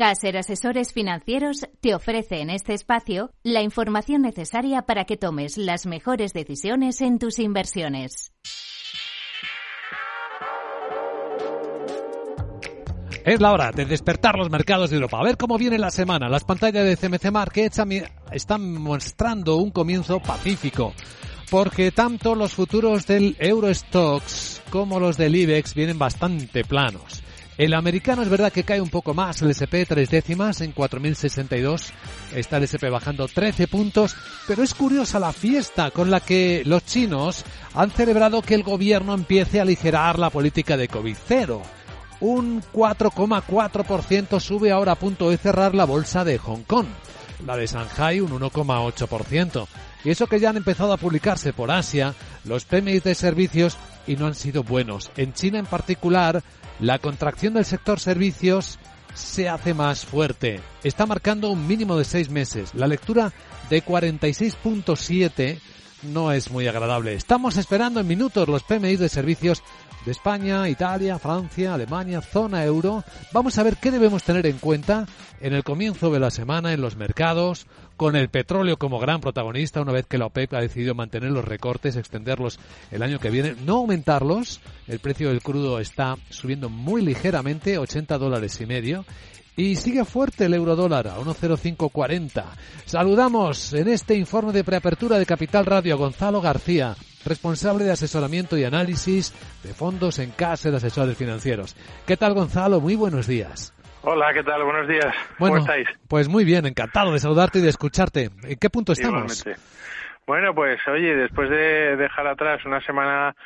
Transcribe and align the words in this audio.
Caser 0.00 0.38
Asesores 0.38 0.94
Financieros 0.94 1.66
te 1.82 1.94
ofrece 1.94 2.40
en 2.40 2.48
este 2.48 2.72
espacio 2.72 3.34
la 3.42 3.60
información 3.60 4.22
necesaria 4.22 4.80
para 4.80 5.04
que 5.04 5.18
tomes 5.18 5.58
las 5.58 5.84
mejores 5.84 6.32
decisiones 6.32 7.02
en 7.02 7.18
tus 7.18 7.38
inversiones. 7.38 8.32
Es 13.26 13.42
la 13.42 13.52
hora 13.52 13.72
de 13.72 13.84
despertar 13.84 14.36
los 14.36 14.48
mercados 14.48 14.88
de 14.88 14.96
Europa. 14.96 15.18
A 15.20 15.22
ver 15.22 15.36
cómo 15.36 15.58
viene 15.58 15.78
la 15.78 15.90
semana. 15.90 16.30
Las 16.30 16.44
pantallas 16.44 16.86
de 16.86 16.96
CMC 16.96 17.30
Markets 17.30 17.82
están 18.32 18.72
mostrando 18.80 19.56
un 19.56 19.70
comienzo 19.70 20.18
pacífico. 20.18 20.94
Porque 21.50 21.92
tanto 21.92 22.34
los 22.34 22.54
futuros 22.54 23.06
del 23.06 23.36
Eurostox 23.38 24.62
como 24.70 24.98
los 24.98 25.18
del 25.18 25.36
IBEX 25.36 25.74
vienen 25.74 25.98
bastante 25.98 26.64
planos. 26.64 27.22
El 27.58 27.74
americano 27.74 28.22
es 28.22 28.28
verdad 28.28 28.52
que 28.52 28.64
cae 28.64 28.80
un 28.80 28.88
poco 28.88 29.12
más, 29.12 29.42
el 29.42 29.50
SP 29.52 29.84
tres 29.84 30.08
décimas 30.08 30.62
en 30.62 30.74
4.062, 30.74 31.90
está 32.34 32.56
el 32.56 32.64
SP 32.64 32.88
bajando 32.88 33.28
13 33.28 33.68
puntos, 33.68 34.16
pero 34.48 34.62
es 34.62 34.72
curiosa 34.72 35.18
la 35.18 35.32
fiesta 35.32 35.90
con 35.90 36.10
la 36.10 36.20
que 36.20 36.62
los 36.64 36.86
chinos 36.86 37.44
han 37.74 37.90
celebrado 37.90 38.40
que 38.40 38.54
el 38.54 38.62
gobierno 38.62 39.12
empiece 39.12 39.58
a 39.58 39.62
aligerar 39.62 40.18
la 40.18 40.30
política 40.30 40.76
de 40.78 40.88
COVID-0. 40.88 41.60
Un 42.20 42.62
4,4% 42.72 44.40
sube 44.40 44.70
ahora 44.70 44.92
a 44.92 44.98
punto 44.98 45.30
de 45.30 45.38
cerrar 45.38 45.74
la 45.74 45.84
bolsa 45.84 46.24
de 46.24 46.38
Hong 46.38 46.62
Kong. 46.62 46.86
La 47.46 47.56
de 47.56 47.66
Shanghai 47.66 48.20
un 48.20 48.30
1,8%. 48.30 49.66
Y 50.04 50.10
eso 50.10 50.26
que 50.26 50.40
ya 50.40 50.50
han 50.50 50.56
empezado 50.56 50.92
a 50.92 50.98
publicarse 50.98 51.52
por 51.52 51.70
Asia, 51.70 52.14
los 52.44 52.64
PMI 52.64 53.00
de 53.00 53.14
servicios 53.14 53.76
y 54.06 54.16
no 54.16 54.26
han 54.26 54.34
sido 54.34 54.62
buenos. 54.62 55.10
En 55.16 55.32
China 55.32 55.58
en 55.58 55.66
particular, 55.66 56.42
la 56.78 56.98
contracción 56.98 57.54
del 57.54 57.64
sector 57.64 58.00
servicios 58.00 58.78
se 59.14 59.48
hace 59.48 59.74
más 59.74 60.04
fuerte. 60.04 60.60
Está 60.82 61.06
marcando 61.06 61.50
un 61.50 61.66
mínimo 61.66 61.96
de 61.96 62.04
seis 62.04 62.30
meses. 62.30 62.74
La 62.74 62.86
lectura 62.86 63.32
de 63.68 63.84
46.7 63.84 65.58
no 66.02 66.32
es 66.32 66.50
muy 66.50 66.66
agradable. 66.66 67.14
Estamos 67.14 67.56
esperando 67.56 68.00
en 68.00 68.06
minutos 68.06 68.48
los 68.48 68.62
PMI 68.62 68.96
de 68.96 69.08
servicios 69.08 69.62
de 70.04 70.12
España, 70.12 70.68
Italia, 70.68 71.18
Francia, 71.18 71.74
Alemania, 71.74 72.20
zona 72.20 72.64
euro. 72.64 73.04
Vamos 73.32 73.58
a 73.58 73.62
ver 73.62 73.76
qué 73.76 73.90
debemos 73.90 74.22
tener 74.22 74.46
en 74.46 74.58
cuenta 74.58 75.06
en 75.40 75.52
el 75.52 75.64
comienzo 75.64 76.10
de 76.10 76.20
la 76.20 76.30
semana 76.30 76.72
en 76.72 76.80
los 76.80 76.96
mercados, 76.96 77.66
con 77.96 78.16
el 78.16 78.30
petróleo 78.30 78.78
como 78.78 78.98
gran 78.98 79.20
protagonista, 79.20 79.82
una 79.82 79.92
vez 79.92 80.06
que 80.06 80.16
la 80.16 80.26
OPEP 80.26 80.54
ha 80.54 80.60
decidido 80.60 80.94
mantener 80.94 81.30
los 81.32 81.44
recortes, 81.44 81.96
extenderlos 81.96 82.58
el 82.90 83.02
año 83.02 83.18
que 83.18 83.30
viene, 83.30 83.54
no 83.64 83.76
aumentarlos. 83.76 84.60
El 84.86 85.00
precio 85.00 85.28
del 85.28 85.42
crudo 85.42 85.80
está 85.80 86.16
subiendo 86.30 86.70
muy 86.70 87.02
ligeramente, 87.02 87.76
80 87.76 88.16
dólares 88.16 88.58
y 88.60 88.66
medio. 88.66 89.04
Y 89.60 89.76
sigue 89.76 90.06
fuerte 90.06 90.46
el 90.46 90.54
euro 90.54 90.74
dólar 90.74 91.06
a 91.06 91.16
1.0540. 91.16 92.44
Saludamos 92.86 93.74
en 93.74 93.88
este 93.88 94.14
informe 94.14 94.52
de 94.52 94.64
preapertura 94.64 95.18
de 95.18 95.26
Capital 95.26 95.66
Radio 95.66 95.92
a 95.92 95.98
Gonzalo 95.98 96.40
García, 96.40 96.94
responsable 97.26 97.84
de 97.84 97.92
asesoramiento 97.92 98.56
y 98.56 98.64
análisis 98.64 99.34
de 99.62 99.74
fondos 99.74 100.18
en 100.18 100.30
casa 100.30 100.70
de 100.70 100.78
asesores 100.78 101.14
financieros. 101.14 101.76
¿Qué 102.06 102.16
tal 102.16 102.32
Gonzalo? 102.32 102.80
Muy 102.80 102.96
buenos 102.96 103.26
días. 103.26 103.74
Hola, 104.00 104.32
¿qué 104.32 104.42
tal? 104.42 104.64
Buenos 104.64 104.88
días. 104.88 105.14
¿Cómo 105.38 105.58
estáis? 105.58 105.86
Pues 106.08 106.26
muy 106.30 106.46
bien, 106.46 106.64
encantado 106.64 107.12
de 107.12 107.18
saludarte 107.18 107.58
y 107.58 107.62
de 107.62 107.68
escucharte. 107.68 108.30
¿En 108.42 108.58
qué 108.58 108.70
punto 108.70 108.92
estamos? 108.92 109.44
Bueno, 110.26 110.54
pues 110.54 110.80
oye, 110.88 111.14
después 111.14 111.50
de 111.50 111.96
dejar 111.96 112.26
atrás 112.28 112.64
una 112.64 112.80
semana 112.80 113.36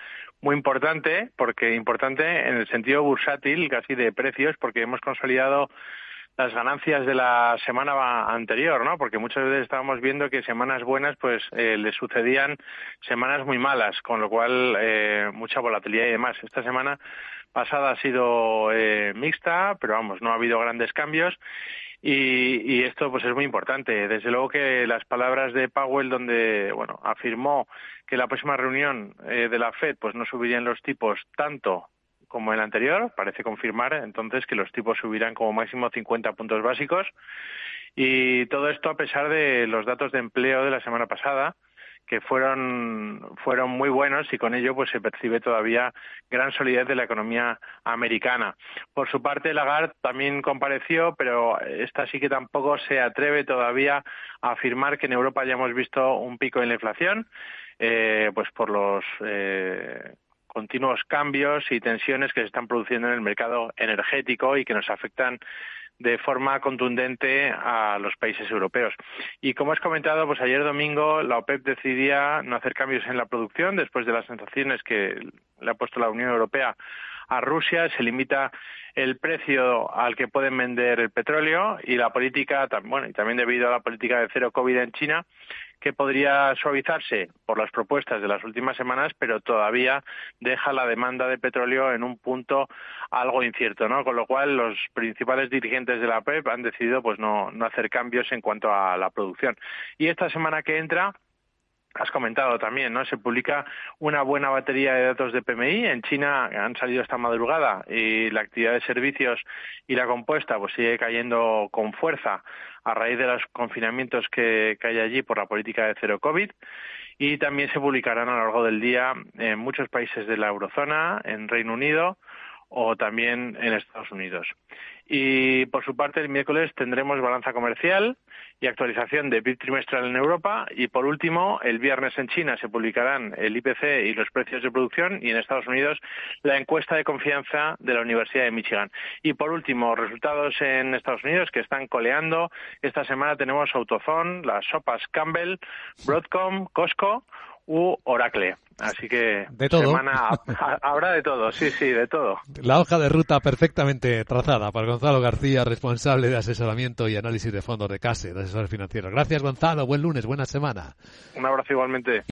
muy 0.42 0.54
importante, 0.54 1.30
porque 1.36 1.74
importante 1.74 2.22
en 2.22 2.58
el 2.58 2.68
sentido 2.68 3.02
bursátil, 3.02 3.68
casi 3.68 3.96
de 3.96 4.12
precios, 4.12 4.54
porque 4.60 4.82
hemos 4.82 5.00
consolidado 5.00 5.70
las 6.36 6.52
ganancias 6.52 7.06
de 7.06 7.14
la 7.14 7.56
semana 7.64 8.26
anterior, 8.26 8.84
¿no? 8.84 8.98
Porque 8.98 9.18
muchas 9.18 9.44
veces 9.44 9.62
estábamos 9.62 10.00
viendo 10.00 10.30
que 10.30 10.42
semanas 10.42 10.82
buenas, 10.82 11.16
pues 11.16 11.42
eh, 11.52 11.76
le 11.78 11.92
sucedían 11.92 12.56
semanas 13.06 13.46
muy 13.46 13.58
malas, 13.58 14.00
con 14.02 14.20
lo 14.20 14.28
cual 14.28 14.76
eh, 14.78 15.30
mucha 15.32 15.60
volatilidad 15.60 16.06
y 16.06 16.12
demás. 16.12 16.36
Esta 16.42 16.62
semana 16.62 16.98
pasada 17.52 17.92
ha 17.92 17.96
sido 18.00 18.72
eh, 18.72 19.12
mixta, 19.14 19.76
pero 19.80 19.94
vamos, 19.94 20.20
no 20.20 20.30
ha 20.30 20.34
habido 20.34 20.58
grandes 20.58 20.92
cambios. 20.92 21.38
Y, 22.02 22.60
y, 22.70 22.82
esto 22.82 23.10
pues 23.10 23.24
es 23.24 23.32
muy 23.32 23.44
importante. 23.44 24.08
Desde 24.08 24.30
luego 24.30 24.50
que 24.50 24.86
las 24.86 25.06
palabras 25.06 25.54
de 25.54 25.70
Powell, 25.70 26.10
donde 26.10 26.70
bueno 26.74 27.00
afirmó 27.02 27.66
que 28.06 28.18
la 28.18 28.26
próxima 28.26 28.58
reunión 28.58 29.14
eh, 29.26 29.48
de 29.50 29.58
la 29.58 29.72
Fed 29.72 29.96
pues 29.98 30.14
no 30.14 30.26
subirían 30.26 30.64
los 30.64 30.82
tipos 30.82 31.18
tanto 31.34 31.88
como 32.34 32.52
el 32.52 32.58
anterior, 32.58 33.12
parece 33.16 33.44
confirmar 33.44 33.94
entonces 33.94 34.44
que 34.44 34.56
los 34.56 34.72
tipos 34.72 34.98
subirán 34.98 35.34
como 35.34 35.52
máximo 35.52 35.88
50 35.88 36.32
puntos 36.32 36.64
básicos. 36.64 37.06
Y 37.94 38.46
todo 38.46 38.70
esto 38.70 38.90
a 38.90 38.96
pesar 38.96 39.28
de 39.28 39.68
los 39.68 39.86
datos 39.86 40.10
de 40.10 40.18
empleo 40.18 40.64
de 40.64 40.72
la 40.72 40.80
semana 40.80 41.06
pasada, 41.06 41.54
que 42.08 42.20
fueron 42.20 43.36
fueron 43.44 43.70
muy 43.70 43.88
buenos 43.88 44.26
y 44.32 44.36
con 44.36 44.52
ello 44.52 44.74
pues 44.74 44.90
se 44.90 45.00
percibe 45.00 45.38
todavía 45.38 45.94
gran 46.28 46.50
solidez 46.50 46.88
de 46.88 46.96
la 46.96 47.04
economía 47.04 47.60
americana. 47.84 48.56
Por 48.92 49.08
su 49.08 49.22
parte 49.22 49.54
Lagarde 49.54 49.94
también 50.00 50.42
compareció, 50.42 51.14
pero 51.14 51.60
esta 51.60 52.08
sí 52.08 52.18
que 52.18 52.28
tampoco 52.28 52.78
se 52.78 53.00
atreve 53.00 53.44
todavía 53.44 54.02
a 54.42 54.50
afirmar 54.50 54.98
que 54.98 55.06
en 55.06 55.12
Europa 55.12 55.44
ya 55.44 55.52
hemos 55.52 55.72
visto 55.72 56.16
un 56.16 56.36
pico 56.36 56.60
en 56.60 56.68
la 56.70 56.74
inflación, 56.74 57.28
eh, 57.78 58.32
pues 58.34 58.50
por 58.50 58.70
los 58.70 59.04
eh, 59.24 60.14
continuos 60.54 61.02
cambios 61.06 61.64
y 61.70 61.80
tensiones 61.80 62.32
que 62.32 62.40
se 62.40 62.46
están 62.46 62.68
produciendo 62.68 63.08
en 63.08 63.14
el 63.14 63.20
mercado 63.20 63.74
energético 63.76 64.56
y 64.56 64.64
que 64.64 64.72
nos 64.72 64.88
afectan 64.88 65.38
de 65.98 66.18
forma 66.18 66.60
contundente 66.60 67.50
a 67.50 67.98
los 68.00 68.16
países 68.16 68.50
europeos. 68.50 68.94
Y 69.40 69.54
como 69.54 69.72
has 69.72 69.80
comentado, 69.80 70.26
pues 70.26 70.40
ayer 70.40 70.64
domingo 70.64 71.22
la 71.22 71.38
OPEP 71.38 71.64
decidía 71.64 72.42
no 72.42 72.56
hacer 72.56 72.74
cambios 72.74 73.04
en 73.06 73.16
la 73.16 73.26
producción 73.26 73.76
después 73.76 74.06
de 74.06 74.12
las 74.12 74.26
sensaciones 74.26 74.82
que 74.82 75.20
le 75.60 75.70
ha 75.70 75.74
puesto 75.74 76.00
la 76.00 76.10
Unión 76.10 76.30
Europea 76.30 76.76
a 77.28 77.40
Rusia, 77.40 77.88
se 77.96 78.02
limita 78.02 78.52
el 78.94 79.16
precio 79.18 79.92
al 79.94 80.14
que 80.14 80.28
pueden 80.28 80.56
vender 80.56 81.00
el 81.00 81.10
petróleo 81.10 81.78
y 81.82 81.96
la 81.96 82.10
política, 82.10 82.66
y 82.66 83.12
también 83.12 83.38
debido 83.38 83.68
a 83.68 83.72
la 83.72 83.80
política 83.80 84.20
de 84.20 84.28
cero 84.32 84.52
COVID 84.52 84.76
en 84.76 84.92
China, 84.92 85.26
que 85.84 85.92
podría 85.92 86.54
suavizarse 86.54 87.28
por 87.44 87.58
las 87.58 87.70
propuestas 87.70 88.22
de 88.22 88.26
las 88.26 88.42
últimas 88.42 88.74
semanas, 88.74 89.12
pero 89.18 89.40
todavía 89.40 90.02
deja 90.40 90.72
la 90.72 90.86
demanda 90.86 91.28
de 91.28 91.36
petróleo 91.36 91.92
en 91.92 92.02
un 92.02 92.16
punto 92.16 92.68
algo 93.10 93.42
incierto, 93.42 93.86
¿no? 93.86 94.02
Con 94.02 94.16
lo 94.16 94.24
cual 94.24 94.56
los 94.56 94.78
principales 94.94 95.50
dirigentes 95.50 96.00
de 96.00 96.06
la 96.06 96.22
PEP 96.22 96.48
han 96.48 96.62
decidido 96.62 97.02
pues 97.02 97.18
no, 97.18 97.50
no 97.50 97.66
hacer 97.66 97.90
cambios 97.90 98.32
en 98.32 98.40
cuanto 98.40 98.72
a 98.72 98.96
la 98.96 99.10
producción. 99.10 99.56
Y 99.98 100.06
esta 100.06 100.30
semana 100.30 100.62
que 100.62 100.78
entra 100.78 101.12
has 101.94 102.10
comentado 102.10 102.58
también, 102.58 102.92
¿no? 102.92 103.04
Se 103.04 103.16
publica 103.16 103.64
una 103.98 104.22
buena 104.22 104.50
batería 104.50 104.94
de 104.94 105.04
datos 105.04 105.32
de 105.32 105.42
PMI. 105.42 105.86
En 105.86 106.02
China 106.02 106.46
han 106.46 106.76
salido 106.76 107.02
esta 107.02 107.18
madrugada 107.18 107.84
y 107.88 108.30
la 108.30 108.40
actividad 108.40 108.72
de 108.72 108.80
servicios 108.80 109.40
y 109.86 109.94
la 109.94 110.06
compuesta 110.06 110.58
pues 110.58 110.74
sigue 110.74 110.98
cayendo 110.98 111.68
con 111.70 111.92
fuerza 111.92 112.42
a 112.84 112.94
raíz 112.94 113.18
de 113.18 113.26
los 113.26 113.42
confinamientos 113.52 114.26
que, 114.28 114.76
hay 114.82 114.98
allí 114.98 115.22
por 115.22 115.38
la 115.38 115.46
política 115.46 115.86
de 115.86 115.94
cero 116.00 116.18
COVID. 116.18 116.50
Y 117.16 117.38
también 117.38 117.70
se 117.70 117.78
publicarán 117.78 118.28
a 118.28 118.32
lo 118.32 118.38
largo 118.38 118.64
del 118.64 118.80
día 118.80 119.14
en 119.38 119.58
muchos 119.58 119.88
países 119.88 120.26
de 120.26 120.36
la 120.36 120.48
eurozona, 120.48 121.20
en 121.24 121.48
Reino 121.48 121.74
Unido 121.74 122.18
o 122.68 122.96
también 122.96 123.56
en 123.60 123.72
Estados 123.72 124.10
Unidos. 124.10 124.48
Y 125.06 125.66
por 125.66 125.84
su 125.84 125.94
parte, 125.94 126.20
el 126.20 126.28
miércoles 126.28 126.72
tendremos 126.74 127.20
balanza 127.20 127.52
comercial 127.52 128.16
y 128.60 128.66
actualización 128.66 129.30
de 129.30 129.42
PIB 129.42 129.58
trimestral 129.58 130.06
en 130.06 130.16
Europa. 130.16 130.66
Y 130.70 130.88
por 130.88 131.06
último, 131.06 131.60
el 131.62 131.78
viernes 131.78 132.16
en 132.18 132.28
China 132.28 132.56
se 132.60 132.68
publicarán 132.68 133.34
el 133.36 133.56
IPC 133.56 133.82
y 134.04 134.14
los 134.14 134.30
precios 134.30 134.62
de 134.62 134.70
producción. 134.70 135.18
Y 135.22 135.30
en 135.30 135.36
Estados 135.36 135.66
Unidos, 135.66 135.98
la 136.42 136.56
encuesta 136.56 136.96
de 136.96 137.04
confianza 137.04 137.76
de 137.78 137.94
la 137.94 138.00
Universidad 138.00 138.44
de 138.44 138.50
Michigan. 138.50 138.90
Y 139.22 139.34
por 139.34 139.50
último, 139.50 139.94
resultados 139.94 140.54
en 140.60 140.94
Estados 140.94 141.24
Unidos 141.24 141.50
que 141.50 141.60
están 141.60 141.86
coleando. 141.88 142.50
Esta 142.82 143.04
semana 143.04 143.36
tenemos 143.36 143.74
Autozone, 143.74 144.42
las 144.44 144.64
sopas 144.66 145.02
Campbell, 145.10 145.56
Broadcom, 146.06 146.66
Costco 146.72 147.24
u 147.66 147.96
Oracle. 148.04 148.56
Así 148.78 149.08
que 149.08 149.46
de 149.50 149.68
todo. 149.68 149.82
semana 149.82 150.30
habrá 150.82 151.12
de 151.12 151.22
todo, 151.22 151.52
sí, 151.52 151.70
sí, 151.70 151.86
de 151.86 152.06
todo. 152.06 152.36
La 152.62 152.80
hoja 152.80 152.98
de 152.98 153.08
ruta 153.08 153.38
perfectamente 153.40 154.24
trazada 154.24 154.72
por 154.72 154.84
Gonzalo 154.86 155.20
García, 155.20 155.64
responsable 155.64 156.28
de 156.28 156.36
asesoramiento 156.36 157.08
y 157.08 157.16
análisis 157.16 157.52
de 157.52 157.62
fondos 157.62 157.88
de 157.88 157.98
CASE, 157.98 158.34
de 158.34 158.42
asesores 158.42 158.70
financieros. 158.70 159.12
Gracias, 159.12 159.42
Gonzalo. 159.42 159.86
Buen 159.86 160.02
lunes, 160.02 160.26
buena 160.26 160.44
semana. 160.44 160.96
Un 161.36 161.46
abrazo 161.46 161.72
igualmente. 161.72 162.22